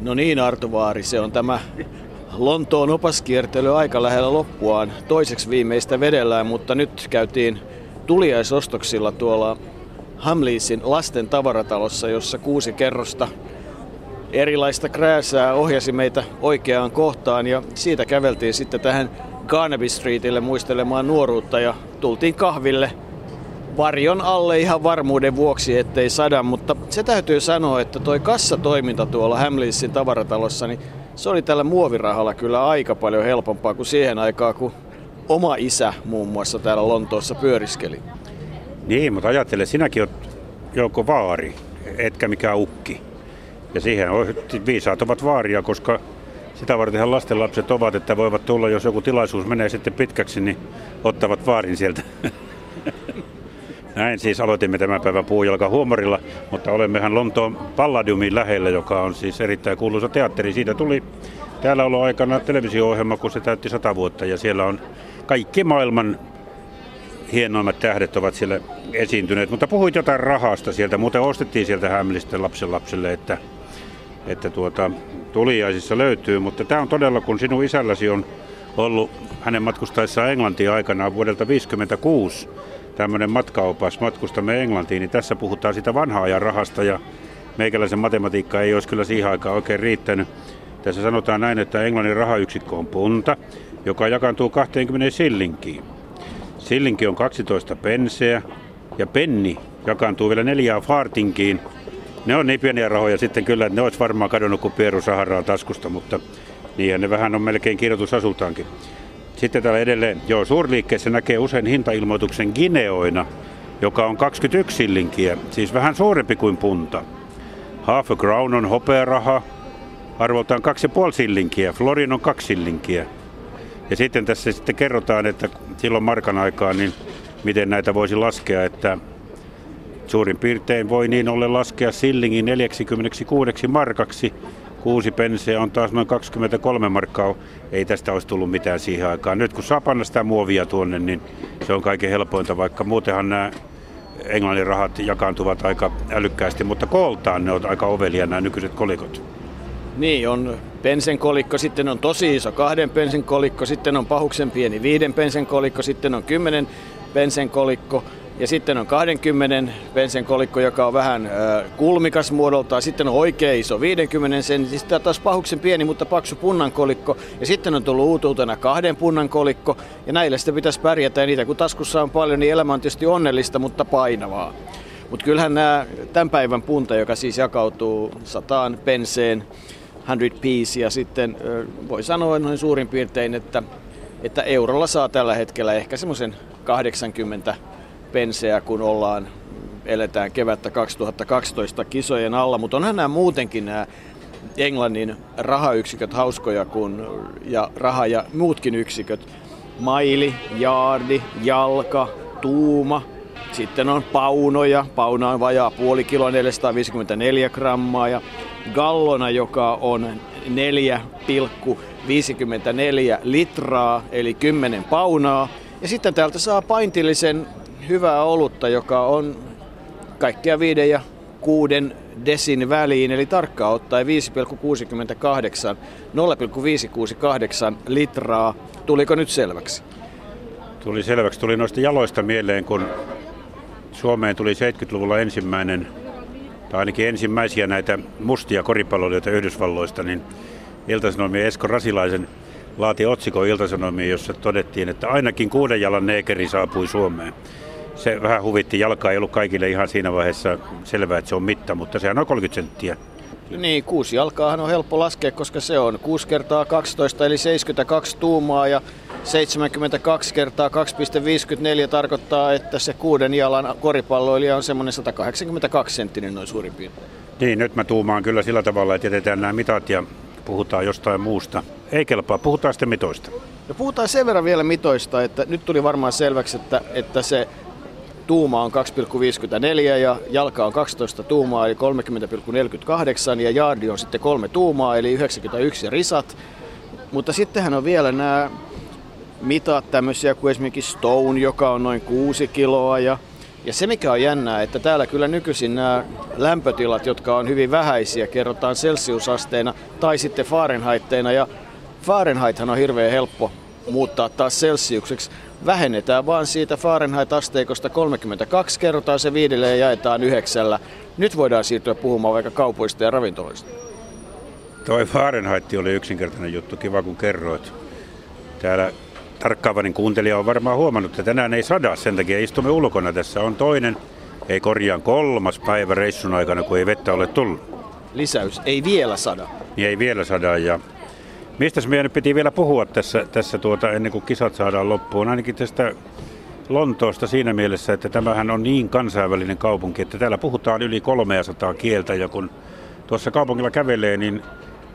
No 0.00 0.14
niin 0.14 0.38
Arto 0.38 0.72
Vaari, 0.72 1.02
se 1.02 1.20
on 1.20 1.32
tämä 1.32 1.60
Lontoon 2.32 2.90
opaskiertely 2.90 3.78
aika 3.78 4.02
lähellä 4.02 4.32
loppuaan. 4.32 4.92
Toiseksi 5.08 5.50
viimeistä 5.50 6.00
vedellään, 6.00 6.46
mutta 6.46 6.74
nyt 6.74 7.06
käytiin 7.10 7.60
tuliaisostoksilla 8.06 9.12
tuolla 9.12 9.56
Hamleasin 10.16 10.80
lasten 10.84 11.28
tavaratalossa, 11.28 12.08
jossa 12.08 12.38
kuusi 12.38 12.72
kerrosta 12.72 13.28
erilaista 14.32 14.88
krääsää 14.88 15.54
ohjasi 15.54 15.92
meitä 15.92 16.24
oikeaan 16.42 16.90
kohtaan 16.90 17.46
ja 17.46 17.62
siitä 17.74 18.06
käveltiin 18.06 18.54
sitten 18.54 18.80
tähän 18.80 19.10
Carnaby 19.46 19.88
Streetille 19.88 20.40
muistelemaan 20.40 21.06
nuoruutta 21.06 21.60
ja 21.60 21.74
tultiin 22.00 22.34
kahville 22.34 22.92
varjon 23.76 24.20
alle 24.20 24.60
ihan 24.60 24.82
varmuuden 24.82 25.36
vuoksi, 25.36 25.78
ettei 25.78 26.10
sada, 26.10 26.42
mutta 26.42 26.76
se 26.90 27.02
täytyy 27.02 27.40
sanoa, 27.40 27.80
että 27.80 28.00
toi 28.00 28.20
kassatoiminta 28.20 29.06
tuolla 29.06 29.38
Hamleasin 29.38 29.90
tavaratalossa, 29.90 30.66
niin 30.66 30.78
se 31.14 31.28
oli 31.28 31.42
tällä 31.42 31.64
muovirahalla 31.64 32.34
kyllä 32.34 32.68
aika 32.68 32.94
paljon 32.94 33.24
helpompaa 33.24 33.74
kuin 33.74 33.86
siihen 33.86 34.18
aikaan, 34.18 34.54
kun 34.54 34.72
oma 35.28 35.56
isä 35.58 35.94
muun 36.04 36.28
muassa 36.28 36.58
täällä 36.58 36.88
Lontoossa 36.88 37.34
pyöriskeli. 37.34 38.00
Niin, 38.86 39.12
mutta 39.12 39.28
ajattele, 39.28 39.66
sinäkin 39.66 40.02
olet 40.02 40.38
joko 40.74 41.06
vaari, 41.06 41.54
etkä 41.98 42.28
mikään 42.28 42.58
ukki. 42.58 43.00
Ja 43.74 43.80
siihen 43.80 44.10
on, 44.10 44.26
viisaat 44.66 45.02
ovat 45.02 45.24
vaaria, 45.24 45.62
koska 45.62 46.00
sitä 46.54 46.78
vartenhan 46.78 47.10
lastenlapset 47.10 47.70
ovat, 47.70 47.94
että 47.94 48.16
voivat 48.16 48.46
tulla, 48.46 48.68
jos 48.68 48.84
joku 48.84 49.00
tilaisuus 49.00 49.46
menee 49.46 49.68
sitten 49.68 49.92
pitkäksi, 49.92 50.40
niin 50.40 50.56
ottavat 51.04 51.46
vaarin 51.46 51.76
sieltä. 51.76 52.02
Näin 53.96 54.18
siis 54.18 54.40
aloitimme 54.40 54.78
tämän 54.78 55.00
päivän 55.00 55.24
puujalka 55.24 55.68
huumorilla, 55.68 56.18
mutta 56.50 56.72
olemmehan 56.72 57.14
Lontoon 57.14 57.56
Palladiumin 57.76 58.34
lähellä, 58.34 58.70
joka 58.70 59.02
on 59.02 59.14
siis 59.14 59.40
erittäin 59.40 59.78
kuuluisa 59.78 60.08
teatteri. 60.08 60.52
Siitä 60.52 60.74
tuli 60.74 61.02
täällä 61.60 61.84
ollut 61.84 62.02
aikana 62.02 62.40
televisio-ohjelma, 62.40 63.16
kun 63.16 63.30
se 63.30 63.40
täytti 63.40 63.68
sata 63.68 63.94
vuotta 63.94 64.24
ja 64.26 64.36
siellä 64.36 64.64
on 64.64 64.80
kaikki 65.26 65.64
maailman 65.64 66.18
hienoimmat 67.32 67.78
tähdet 67.78 68.16
ovat 68.16 68.34
siellä 68.34 68.60
esiintyneet. 68.92 69.50
Mutta 69.50 69.66
puhuit 69.66 69.94
jotain 69.94 70.20
rahasta 70.20 70.72
sieltä, 70.72 70.98
muuten 70.98 71.20
ostettiin 71.20 71.66
sieltä 71.66 71.88
Hämlisten 71.88 72.42
lapsen 72.42 72.72
lapselle, 72.72 73.12
että, 73.12 73.38
että 74.26 74.50
tuota, 74.50 74.90
tuliaisissa 75.32 75.98
löytyy. 75.98 76.38
Mutta 76.38 76.64
tämä 76.64 76.80
on 76.80 76.88
todella, 76.88 77.20
kun 77.20 77.38
sinun 77.38 77.64
isälläsi 77.64 78.08
on 78.08 78.24
ollut 78.76 79.10
hänen 79.40 79.62
matkustaessaan 79.62 80.30
Englantiin 80.30 80.70
aikanaan 80.70 81.14
vuodelta 81.14 81.46
1956 81.46 82.48
tämmöinen 82.96 83.30
matkaopas 83.30 84.00
Matkustamme 84.00 84.62
Englantiin, 84.62 85.00
niin 85.00 85.10
tässä 85.10 85.36
puhutaan 85.36 85.74
sitä 85.74 85.94
vanhaa 85.94 86.22
ajan 86.22 86.42
rahasta 86.42 86.84
ja 86.84 87.00
meikäläisen 87.56 87.98
matematiikka 87.98 88.60
ei 88.60 88.74
olisi 88.74 88.88
kyllä 88.88 89.04
siihen 89.04 89.30
aikaan 89.30 89.54
oikein 89.54 89.80
riittänyt. 89.80 90.28
Tässä 90.82 91.02
sanotaan 91.02 91.40
näin, 91.40 91.58
että 91.58 91.82
Englannin 91.82 92.16
rahayksikkö 92.16 92.76
on 92.76 92.86
punta, 92.86 93.36
joka 93.84 94.08
jakantuu 94.08 94.50
20 94.50 95.10
sillinkiin. 95.10 95.82
Sillinki 96.58 97.06
on 97.06 97.14
12 97.14 97.76
penseä 97.76 98.42
ja 98.98 99.06
penni 99.06 99.56
jakaantuu 99.86 100.28
vielä 100.28 100.44
neljään 100.44 100.82
fartinkiin. 100.82 101.60
Ne 102.26 102.36
on 102.36 102.46
niin 102.46 102.60
pieniä 102.60 102.88
rahoja 102.88 103.18
sitten 103.18 103.44
kyllä, 103.44 103.66
että 103.66 103.76
ne 103.76 103.82
olisi 103.82 103.98
varmaan 103.98 104.30
kadonnut 104.30 104.60
kuin 104.60 104.72
pieru 104.72 105.00
Saharaa 105.00 105.42
taskusta, 105.42 105.88
mutta 105.88 106.20
niinhän 106.76 107.00
ne 107.00 107.10
vähän 107.10 107.34
on 107.34 107.42
melkein 107.42 107.76
kirjoitusasultaankin. 107.76 108.66
Sitten 109.36 109.62
täällä 109.62 109.80
edelleen, 109.80 110.22
joo, 110.28 110.44
suurliikkeessä 110.44 111.10
näkee 111.10 111.38
usein 111.38 111.66
hintailmoituksen 111.66 112.52
gineoina, 112.54 113.26
joka 113.82 114.06
on 114.06 114.16
21 114.16 114.76
sillinkiä, 114.76 115.36
siis 115.50 115.74
vähän 115.74 115.94
suurempi 115.94 116.36
kuin 116.36 116.56
punta. 116.56 117.02
Half 117.82 118.10
a 118.10 118.16
crown 118.16 118.54
on 118.54 118.68
hopearaha, 118.68 119.42
arvoltaan 120.18 120.60
2,5 121.06 121.12
sillinkiä, 121.12 121.72
florin 121.72 122.12
on 122.12 122.20
2 122.20 122.46
sillinkiä. 122.46 123.06
Ja 123.90 123.96
sitten 123.96 124.24
tässä 124.24 124.52
sitten 124.52 124.74
kerrotaan, 124.74 125.26
että 125.26 125.48
silloin 125.76 126.04
markan 126.04 126.38
aikaa, 126.38 126.72
niin 126.72 126.92
miten 127.44 127.70
näitä 127.70 127.94
voisi 127.94 128.14
laskea, 128.14 128.64
että 128.64 128.98
suurin 130.06 130.38
piirtein 130.38 130.88
voi 130.88 131.08
niin 131.08 131.28
ollen 131.28 131.52
laskea 131.52 131.92
sillingin 131.92 132.44
46 132.44 133.68
markaksi, 133.68 134.32
Kuusi 134.86 135.10
penseä 135.10 135.60
on 135.60 135.70
taas 135.70 135.92
noin 135.92 136.06
23 136.06 136.88
markkaa. 136.88 137.34
Ei 137.72 137.84
tästä 137.84 138.12
olisi 138.12 138.26
tullut 138.26 138.50
mitään 138.50 138.80
siihen 138.80 139.08
aikaan. 139.08 139.38
Nyt 139.38 139.52
kun 139.52 139.62
saa 139.62 139.82
sitä 140.02 140.22
muovia 140.22 140.66
tuonne, 140.66 140.98
niin 140.98 141.20
se 141.66 141.72
on 141.72 141.82
kaiken 141.82 142.10
helpointa, 142.10 142.56
vaikka 142.56 142.84
muutenhan 142.84 143.28
nämä 143.28 143.50
englannin 144.24 144.66
rahat 144.66 144.98
jakaantuvat 144.98 145.64
aika 145.64 145.90
älykkäästi, 146.10 146.64
mutta 146.64 146.86
kooltaan 146.86 147.44
ne 147.44 147.52
on 147.52 147.66
aika 147.66 147.86
ovelia 147.86 148.26
nämä 148.26 148.40
nykyiset 148.40 148.74
kolikot. 148.74 149.22
Niin, 149.96 150.28
on 150.28 150.56
pensen 150.82 151.18
kolikko, 151.18 151.58
sitten 151.58 151.88
on 151.88 151.98
tosi 151.98 152.36
iso 152.36 152.52
kahden 152.52 152.90
pensen 152.90 153.24
kolikko, 153.24 153.66
sitten 153.66 153.96
on 153.96 154.06
pahuksen 154.06 154.50
pieni 154.50 154.82
viiden 154.82 155.12
pensen 155.12 155.46
kolikko, 155.46 155.82
sitten 155.82 156.14
on 156.14 156.22
kymmenen 156.22 156.68
pensen 157.14 157.50
kolikko, 157.50 158.04
ja 158.38 158.46
sitten 158.46 158.78
on 158.78 158.86
20 158.86 159.72
pensen 159.94 160.24
kolikko, 160.24 160.60
joka 160.60 160.86
on 160.86 160.92
vähän 160.92 161.26
äh, 161.26 161.32
kulmikas 161.76 162.32
muodoltaan. 162.32 162.82
Sitten 162.82 163.08
on 163.08 163.14
oikein 163.14 163.60
iso 163.60 163.80
50 163.80 164.42
sen, 164.42 164.66
siis 164.66 164.84
taas 164.84 165.20
pahuksen 165.20 165.58
pieni, 165.58 165.84
mutta 165.84 166.06
paksu 166.06 166.36
punnan 166.36 166.72
kolikko. 166.72 167.16
Ja 167.40 167.46
sitten 167.46 167.74
on 167.74 167.84
tullut 167.84 168.06
uutuutena 168.06 168.56
kahden 168.56 168.96
punnan 168.96 169.28
kolikko. 169.28 169.76
Ja 170.06 170.12
näillä 170.12 170.38
sitten 170.38 170.54
pitäisi 170.54 170.80
pärjätä. 170.80 171.20
Ja 171.20 171.26
niitä 171.26 171.44
kun 171.44 171.56
taskussa 171.56 172.02
on 172.02 172.10
paljon, 172.10 172.40
niin 172.40 172.52
elämä 172.52 172.72
on 172.72 172.80
tietysti 172.80 173.06
onnellista, 173.06 173.58
mutta 173.58 173.84
painavaa. 173.84 174.52
Mutta 175.10 175.24
kyllähän 175.24 175.54
nämä 175.54 175.86
tämän 176.12 176.30
päivän 176.30 176.62
punta, 176.62 176.96
joka 176.96 177.16
siis 177.16 177.38
jakautuu 177.38 178.12
sataan 178.24 178.78
penseen, 178.84 179.44
100 180.06 180.40
piece, 180.40 180.80
ja 180.80 180.90
sitten 180.90 181.36
voi 181.88 182.02
sanoa 182.02 182.38
noin 182.38 182.58
suurin 182.58 182.88
piirtein, 182.88 183.34
että, 183.34 183.62
että 184.22 184.42
eurolla 184.42 184.86
saa 184.86 185.08
tällä 185.08 185.34
hetkellä 185.34 185.74
ehkä 185.74 185.96
semmoisen 185.96 186.36
80 186.64 187.54
penseä, 188.16 188.60
kun 188.60 188.82
ollaan, 188.82 189.28
eletään 189.86 190.32
kevättä 190.32 190.70
2012 190.70 191.84
kisojen 191.84 192.34
alla, 192.34 192.58
mutta 192.58 192.76
onhan 192.76 192.96
nämä 192.96 193.08
muutenkin 193.08 193.64
nämä 193.64 193.86
Englannin 194.56 195.16
rahayksiköt 195.36 196.12
hauskoja 196.12 196.64
kun, 196.64 197.06
ja 197.44 197.70
raha- 197.76 198.06
ja 198.06 198.24
muutkin 198.34 198.74
yksiköt. 198.74 199.20
Maili, 199.80 200.34
jaardi, 200.58 201.22
jalka, 201.42 202.08
tuuma, 202.40 203.02
sitten 203.52 203.88
on 203.88 204.02
paunoja, 204.02 204.86
pauna 204.94 205.30
on 205.30 205.40
vajaa 205.40 205.70
puoli 205.70 206.04
kiloa 206.04 206.30
454 206.30 207.48
grammaa 207.48 208.08
ja 208.08 208.20
gallona, 208.74 209.30
joka 209.30 209.74
on 209.74 210.08
4,54 210.46 210.50
litraa 213.22 214.02
eli 214.12 214.34
10 214.34 214.84
paunaa. 214.84 215.48
Ja 215.82 215.88
sitten 215.88 216.14
täältä 216.14 216.38
saa 216.38 216.62
paintillisen 216.62 217.46
hyvää 217.88 218.22
olutta, 218.22 218.68
joka 218.68 219.06
on 219.06 219.36
kaikkea 220.18 220.58
viiden 220.58 220.90
ja 220.90 221.00
kuuden 221.40 221.96
desin 222.24 222.68
väliin, 222.68 223.10
eli 223.10 223.26
tarkkaan 223.26 223.74
ottaen 223.74 224.06
5,68, 224.06 224.12
0,568 226.14 227.76
litraa. 227.86 228.54
Tuliko 228.86 229.14
nyt 229.14 229.28
selväksi? 229.28 229.82
Tuli 230.80 231.02
selväksi. 231.02 231.40
Tuli 231.40 231.56
noista 231.56 231.80
jaloista 231.80 232.22
mieleen, 232.22 232.64
kun 232.64 232.86
Suomeen 233.92 234.36
tuli 234.36 234.52
70-luvulla 234.52 235.18
ensimmäinen, 235.18 235.86
tai 236.70 236.78
ainakin 236.78 237.08
ensimmäisiä 237.08 237.66
näitä 237.66 237.98
mustia 238.20 238.62
koripalloilijoita 238.62 239.30
Yhdysvalloista, 239.30 240.02
niin 240.02 240.22
Iltasanomien 240.88 241.46
Esko 241.46 241.66
Rasilaisen 241.66 242.28
laati 242.78 243.06
otsikko 243.06 243.44
Iltasanomien, 243.44 244.10
jossa 244.10 244.34
todettiin, 244.34 244.88
että 244.88 245.08
ainakin 245.08 245.50
kuuden 245.50 245.80
jalan 245.80 246.06
neekeri 246.06 246.48
saapui 246.48 246.86
Suomeen 246.86 247.34
se 247.96 248.22
vähän 248.22 248.42
huvitti. 248.42 248.78
Jalka 248.78 249.10
ei 249.10 249.16
ollut 249.16 249.30
kaikille 249.30 249.68
ihan 249.70 249.88
siinä 249.88 250.12
vaiheessa 250.12 250.58
selvää, 250.84 251.18
että 251.18 251.28
se 251.28 251.34
on 251.34 251.42
mitta, 251.42 251.74
mutta 251.74 251.98
sehän 251.98 252.18
on 252.18 252.26
30 252.26 252.54
senttiä. 252.54 252.96
Niin, 253.50 253.84
kuusi 253.84 254.16
jalkaahan 254.16 254.60
on 254.60 254.68
helppo 254.68 254.98
laskea, 254.98 255.30
koska 255.30 255.60
se 255.60 255.78
on 255.78 255.98
6 256.02 256.28
kertaa 256.28 256.64
12 256.64 257.26
eli 257.26 257.38
72 257.38 258.16
tuumaa 258.16 258.68
ja 258.68 258.80
72 259.24 260.34
kertaa 260.34 260.68
2,54 260.68 261.88
tarkoittaa, 261.90 262.52
että 262.52 262.78
se 262.78 262.92
kuuden 262.92 263.34
jalan 263.34 263.74
koripalloilija 263.80 264.56
on 264.56 264.62
semmoinen 264.62 264.92
182 264.92 265.96
senttinen 265.96 266.34
noin 266.34 266.46
suurin 266.46 266.74
piirtein. 266.74 267.06
Niin, 267.40 267.58
nyt 267.58 267.74
mä 267.74 267.84
tuumaan 267.84 268.22
kyllä 268.22 268.42
sillä 268.42 268.62
tavalla, 268.62 268.94
että 268.94 269.06
jätetään 269.06 269.40
nämä 269.40 269.52
mitat 269.52 269.90
ja 269.90 270.02
puhutaan 270.44 270.86
jostain 270.86 271.20
muusta. 271.20 271.62
Ei 271.92 272.04
kelpaa, 272.04 272.38
puhutaan 272.38 272.74
sitten 272.74 272.88
mitoista. 272.88 273.30
No 273.68 273.74
puhutaan 273.74 274.08
sen 274.08 274.26
verran 274.26 274.44
vielä 274.44 274.62
mitoista, 274.62 275.22
että 275.22 275.44
nyt 275.48 275.64
tuli 275.64 275.82
varmaan 275.82 276.12
selväksi, 276.12 276.56
että, 276.56 276.80
että 276.94 277.22
se 277.22 277.48
tuuma 278.26 278.62
on 278.62 278.72
2,54 278.72 279.80
ja 279.80 280.16
jalka 280.30 280.66
on 280.66 280.72
12 280.72 281.22
tuumaa 281.22 281.66
eli 281.66 281.74
30,48 283.34 283.40
ja 283.40 283.50
jaardi 283.50 283.90
on 283.90 283.98
sitten 283.98 284.20
kolme 284.20 284.48
tuumaa 284.48 284.96
eli 284.96 285.12
91 285.12 285.90
risat. 285.90 286.36
Mutta 287.12 287.32
sittenhän 287.32 287.74
on 287.74 287.84
vielä 287.84 288.12
nämä 288.12 288.50
mitat 289.40 289.90
tämmöisiä 289.90 290.34
kuin 290.34 290.50
esimerkiksi 290.50 290.92
Stone, 290.92 291.40
joka 291.40 291.70
on 291.70 291.82
noin 291.82 292.00
6 292.00 292.48
kiloa 292.48 292.98
ja 292.98 293.18
Ja 293.66 293.72
se 293.72 293.86
mikä 293.86 294.12
on 294.12 294.22
jännää, 294.22 294.62
että 294.62 294.78
täällä 294.78 295.06
kyllä 295.06 295.28
nykyisin 295.28 295.74
nämä 295.74 296.04
lämpötilat, 296.36 297.06
jotka 297.06 297.36
on 297.36 297.48
hyvin 297.48 297.70
vähäisiä, 297.70 298.26
kerrotaan 298.26 298.76
celsiusasteina 298.76 299.74
tai 300.00 300.18
sitten 300.18 300.44
Fahrenheitteina. 300.44 301.32
Ja 301.32 301.48
Fahrenheithan 302.02 302.70
on 302.70 302.76
hirveän 302.76 303.10
helppo 303.10 303.50
muuttaa 303.90 304.28
taas 304.28 304.60
celsiukseksi. 304.60 305.30
Vähennetään 305.66 306.26
vaan 306.26 306.46
siitä 306.46 306.76
Fahrenheit-asteikosta 306.76 307.88
32, 307.88 308.80
kerrotaan 308.80 309.18
se 309.18 309.32
viidelle 309.32 309.68
ja 309.68 309.76
jaetaan 309.76 310.22
yhdeksällä. 310.22 310.78
Nyt 311.18 311.36
voidaan 311.36 311.64
siirtyä 311.64 311.94
puhumaan 311.94 312.34
vaikka 312.34 312.50
kaupoista 312.50 313.04
ja 313.04 313.10
ravintoloista. 313.10 313.70
Toi 314.84 315.04
Fahrenheit 315.04 315.64
oli 315.78 315.92
yksinkertainen 315.92 316.52
juttu, 316.52 316.76
kiva 316.76 317.02
kun 317.02 317.16
kerroit. 317.16 317.72
Täällä 318.62 318.92
tarkkaavainen 319.38 319.94
kuuntelija 319.94 320.38
on 320.38 320.46
varmaan 320.46 320.76
huomannut, 320.76 321.12
että 321.12 321.22
tänään 321.22 321.54
ei 321.54 321.62
sada, 321.62 321.96
sen 321.96 322.16
takia 322.16 322.38
istumme 322.38 322.70
ulkona. 322.70 323.12
Tässä 323.12 323.40
on 323.40 323.54
toinen, 323.54 323.96
ei 324.48 324.60
korjaan 324.60 325.02
kolmas 325.02 325.58
päivä 325.58 325.94
reissun 325.94 326.34
aikana, 326.34 326.62
kun 326.62 326.78
ei 326.78 326.86
vettä 326.86 327.12
ole 327.12 327.26
tullut. 327.26 327.60
Lisäys, 328.14 328.60
ei 328.64 328.84
vielä 328.84 329.16
sada. 329.16 329.48
Niin 329.76 329.88
ei 329.88 329.98
vielä 329.98 330.24
sada 330.24 330.58
ja 330.58 330.80
mistä 331.58 331.80
meidän 331.88 332.04
nyt 332.04 332.12
piti 332.12 332.34
vielä 332.34 332.50
puhua 332.50 332.86
tässä, 332.86 333.26
tässä 333.32 333.58
tuota, 333.58 333.90
ennen 333.90 334.12
kuin 334.12 334.24
kisat 334.24 334.54
saadaan 334.54 334.88
loppuun, 334.88 335.28
ainakin 335.28 335.54
tästä 335.54 335.92
Lontoosta 336.68 337.26
siinä 337.26 337.52
mielessä, 337.52 337.92
että 337.92 338.08
tämähän 338.08 338.50
on 338.50 338.62
niin 338.62 338.88
kansainvälinen 338.88 339.56
kaupunki, 339.56 340.02
että 340.02 340.18
täällä 340.18 340.38
puhutaan 340.38 340.82
yli 340.82 341.00
300 341.00 341.74
kieltä 341.74 342.14
ja 342.14 342.28
kun 342.28 342.50
tuossa 343.06 343.30
kaupungilla 343.30 343.70
kävelee, 343.70 344.16
niin 344.16 344.42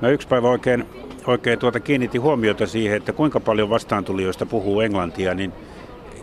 mä 0.01 0.09
yksi 0.09 0.27
päivä 0.27 0.49
oikein 0.49 0.85
oikein 1.27 1.59
tuota 1.59 1.79
kiinnitti 1.79 2.17
huomiota 2.17 2.67
siihen, 2.67 2.97
että 2.97 3.13
kuinka 3.13 3.39
paljon 3.39 3.69
vastaantulijoista 3.69 4.45
puhuu 4.45 4.81
englantia, 4.81 5.33
niin 5.33 5.53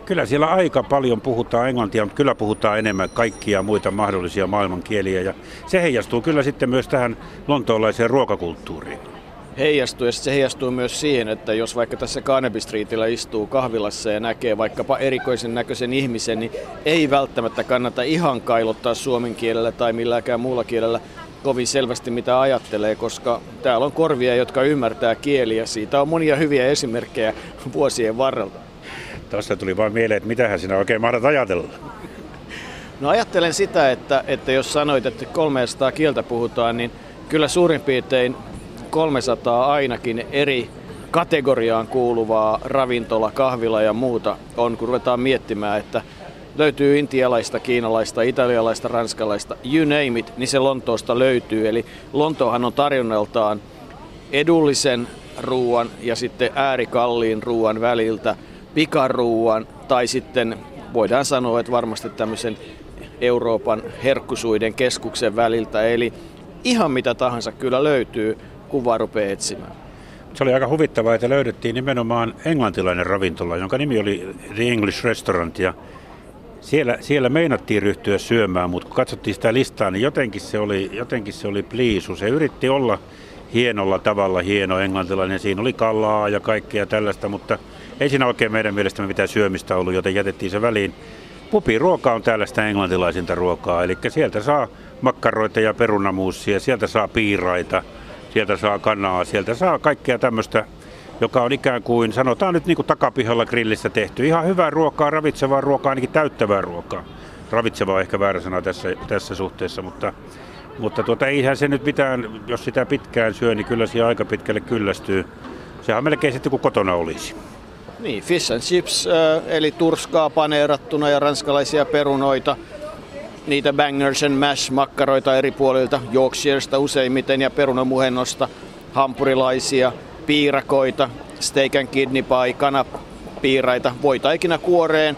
kyllä 0.05 0.25
siellä 0.25 0.45
aika 0.45 0.83
paljon 0.83 1.21
puhutaan 1.21 1.69
englantia, 1.69 2.03
mutta 2.03 2.15
kyllä 2.15 2.35
puhutaan 2.35 2.79
enemmän 2.79 3.09
kaikkia 3.09 3.63
muita 3.63 3.91
mahdollisia 3.91 4.47
maailmankieliä. 4.47 5.21
Ja 5.21 5.33
se 5.67 5.81
heijastuu 5.81 6.21
kyllä 6.21 6.43
sitten 6.43 6.69
myös 6.69 6.87
tähän 6.87 7.17
lontoolaiseen 7.47 8.09
ruokakulttuuriin. 8.09 9.18
Heijastuu 9.59 10.05
ja 10.05 10.11
se 10.11 10.31
heijastuu 10.31 10.71
myös 10.71 10.99
siihen, 10.99 11.27
että 11.27 11.53
jos 11.53 11.75
vaikka 11.75 11.97
tässä 11.97 12.21
Carnaby 12.21 12.59
Streetillä 12.59 13.07
istuu 13.07 13.47
kahvilassa 13.47 14.11
ja 14.11 14.19
näkee 14.19 14.57
vaikkapa 14.57 14.97
erikoisen 14.97 15.55
näköisen 15.55 15.93
ihmisen, 15.93 16.39
niin 16.39 16.51
ei 16.85 17.09
välttämättä 17.09 17.63
kannata 17.63 18.01
ihan 18.01 18.41
kailottaa 18.41 18.93
suomen 18.93 19.35
kielellä 19.35 19.71
tai 19.71 19.93
milläkään 19.93 20.39
muulla 20.39 20.63
kielellä, 20.63 20.99
kovin 21.43 21.67
selvästi 21.67 22.11
mitä 22.11 22.39
ajattelee, 22.39 22.95
koska 22.95 23.41
täällä 23.61 23.85
on 23.85 23.91
korvia, 23.91 24.35
jotka 24.35 24.63
ymmärtää 24.63 25.15
kieliä. 25.15 25.65
Siitä 25.65 26.01
on 26.01 26.07
monia 26.07 26.35
hyviä 26.35 26.67
esimerkkejä 26.67 27.33
vuosien 27.73 28.17
varrelta. 28.17 28.59
Tuossa 29.29 29.55
tuli 29.55 29.77
vain 29.77 29.93
mieleen, 29.93 30.17
että 30.17 30.27
mitähän 30.27 30.59
sinä 30.59 30.77
oikein 30.77 31.01
mahdat 31.01 31.25
ajatella. 31.25 31.67
No 33.01 33.09
ajattelen 33.09 33.53
sitä, 33.53 33.91
että, 33.91 34.23
että 34.27 34.51
jos 34.51 34.73
sanoit, 34.73 35.05
että 35.05 35.25
300 35.25 35.91
kieltä 35.91 36.23
puhutaan, 36.23 36.77
niin 36.77 36.91
kyllä 37.29 37.47
suurin 37.47 37.81
piirtein 37.81 38.35
300 38.89 39.71
ainakin 39.71 40.25
eri 40.31 40.69
kategoriaan 41.11 41.87
kuuluvaa 41.87 42.59
ravintola, 42.63 43.31
kahvila 43.31 43.81
ja 43.81 43.93
muuta 43.93 44.37
on, 44.57 44.77
kun 44.77 44.87
ruvetaan 44.87 45.19
miettimään, 45.19 45.79
että 45.79 46.01
löytyy 46.57 46.99
intialaista, 46.99 47.59
kiinalaista, 47.59 48.21
italialaista, 48.21 48.87
ranskalaista, 48.87 49.55
you 49.73 49.85
name 49.85 50.19
it, 50.19 50.33
niin 50.37 50.47
se 50.47 50.59
Lontoosta 50.59 51.19
löytyy. 51.19 51.69
Eli 51.69 51.85
Lontoohan 52.13 52.65
on 52.65 52.73
tarjonnaltaan 52.73 53.61
edullisen 54.31 55.07
ruoan 55.41 55.89
ja 56.01 56.15
sitten 56.15 56.49
äärikalliin 56.55 57.43
ruoan 57.43 57.81
väliltä 57.81 58.35
pikaruuan 58.73 59.67
tai 59.87 60.07
sitten 60.07 60.57
voidaan 60.93 61.25
sanoa, 61.25 61.59
että 61.59 61.71
varmasti 61.71 62.09
tämmöisen 62.09 62.57
Euroopan 63.21 63.83
herkkusuiden 64.03 64.73
keskuksen 64.73 65.35
väliltä. 65.35 65.87
Eli 65.87 66.13
ihan 66.63 66.91
mitä 66.91 67.15
tahansa 67.15 67.51
kyllä 67.51 67.83
löytyy, 67.83 68.37
kun 68.69 68.85
vaan 68.85 68.99
rupeaa 68.99 69.31
etsimään. 69.31 69.71
Se 70.33 70.43
oli 70.43 70.53
aika 70.53 70.67
huvittavaa, 70.67 71.15
että 71.15 71.29
löydettiin 71.29 71.75
nimenomaan 71.75 72.33
englantilainen 72.45 73.05
ravintola, 73.05 73.57
jonka 73.57 73.77
nimi 73.77 73.99
oli 73.99 74.35
The 74.55 74.63
English 74.63 75.03
Restaurant. 75.03 75.59
Ja 75.59 75.73
siellä, 76.61 76.97
siellä 76.99 77.29
meinattiin 77.29 77.81
ryhtyä 77.81 78.17
syömään, 78.17 78.69
mutta 78.69 78.87
kun 78.87 78.95
katsottiin 78.95 79.35
sitä 79.35 79.53
listaa, 79.53 79.91
niin 79.91 80.01
jotenkin 80.01 80.41
se 80.41 80.59
oli, 80.59 80.89
jotenkin 80.93 81.33
se 81.33 81.47
oli 81.47 81.63
pliisu. 81.63 82.15
Se 82.15 82.29
yritti 82.29 82.69
olla 82.69 82.99
hienolla 83.53 83.99
tavalla 83.99 84.41
hieno 84.41 84.79
englantilainen. 84.79 85.39
Siinä 85.39 85.61
oli 85.61 85.73
kalaa 85.73 86.29
ja 86.29 86.39
kaikkea 86.39 86.85
tällaista, 86.85 87.29
mutta 87.29 87.57
ei 87.99 88.09
siinä 88.09 88.27
oikein 88.27 88.51
meidän 88.51 88.73
mielestämme 88.73 89.07
mitään 89.07 89.27
syömistä 89.27 89.75
ollut, 89.75 89.93
joten 89.93 90.15
jätettiin 90.15 90.51
se 90.51 90.61
väliin. 90.61 90.93
Pupiruoka 91.51 92.13
on 92.13 92.21
täällä 92.21 92.45
sitä 92.45 92.67
englantilaisinta 92.67 93.35
ruokaa, 93.35 93.83
eli 93.83 93.97
sieltä 94.09 94.41
saa 94.41 94.67
makkaroita 95.01 95.59
ja 95.59 95.73
perunamuussia, 95.73 96.59
sieltä 96.59 96.87
saa 96.87 97.07
piiraita, 97.07 97.83
sieltä 98.33 98.57
saa 98.57 98.79
kanaa, 98.79 99.25
sieltä 99.25 99.53
saa 99.53 99.79
kaikkea 99.79 100.19
tämmöistä 100.19 100.65
joka 101.21 101.41
on 101.41 101.51
ikään 101.51 101.83
kuin, 101.83 102.13
sanotaan 102.13 102.53
nyt 102.53 102.65
niin 102.65 102.75
kuin 102.75 102.85
takapihalla 102.85 103.45
grillissä 103.45 103.89
tehty. 103.89 104.27
Ihan 104.27 104.45
hyvää 104.45 104.69
ruokaa, 104.69 105.09
ravitsevaa 105.09 105.61
ruokaa, 105.61 105.89
ainakin 105.89 106.09
täyttävää 106.09 106.61
ruokaa. 106.61 107.03
Ravitseva 107.51 107.93
on 107.93 108.01
ehkä 108.01 108.19
väärä 108.19 108.39
sana 108.39 108.61
tässä, 108.61 108.89
tässä 109.07 109.35
suhteessa, 109.35 109.81
mutta, 109.81 110.13
mutta 110.79 111.03
tuota, 111.03 111.27
eihän 111.27 111.57
se 111.57 111.67
nyt 111.67 111.85
mitään, 111.85 112.41
jos 112.47 112.63
sitä 112.63 112.85
pitkään 112.85 113.33
syö, 113.33 113.55
niin 113.55 113.65
kyllä 113.65 113.87
siihen 113.87 114.07
aika 114.07 114.25
pitkälle 114.25 114.61
kyllästyy. 114.61 115.25
Sehän 115.81 116.03
melkein 116.03 116.33
sitten 116.33 116.49
kuin 116.49 116.59
kotona 116.59 116.93
olisi. 116.93 117.35
Niin, 117.99 118.23
fish 118.23 118.51
and 118.51 118.61
chips, 118.61 119.07
äh, 119.07 119.43
eli 119.47 119.71
turskaa 119.71 120.29
paneerattuna 120.29 121.09
ja 121.09 121.19
ranskalaisia 121.19 121.85
perunoita. 121.85 122.55
Niitä 123.49 123.73
bangers 123.73 124.23
and 124.23 124.33
mash 124.33 124.71
makkaroita 124.71 125.37
eri 125.37 125.51
puolilta, 125.51 125.99
Yorkshiresta 126.13 126.79
useimmiten 126.79 127.41
ja 127.41 127.49
perunamuhennosta, 127.49 128.47
hampurilaisia– 128.93 129.91
piirakoita, 130.25 131.09
steak 131.39 131.75
and 131.75 131.87
kidney 131.87 132.23
pie, 132.23 132.53
kanapiiraita, 132.53 133.91
voitaikina 134.01 134.57
kuoreen, 134.57 135.17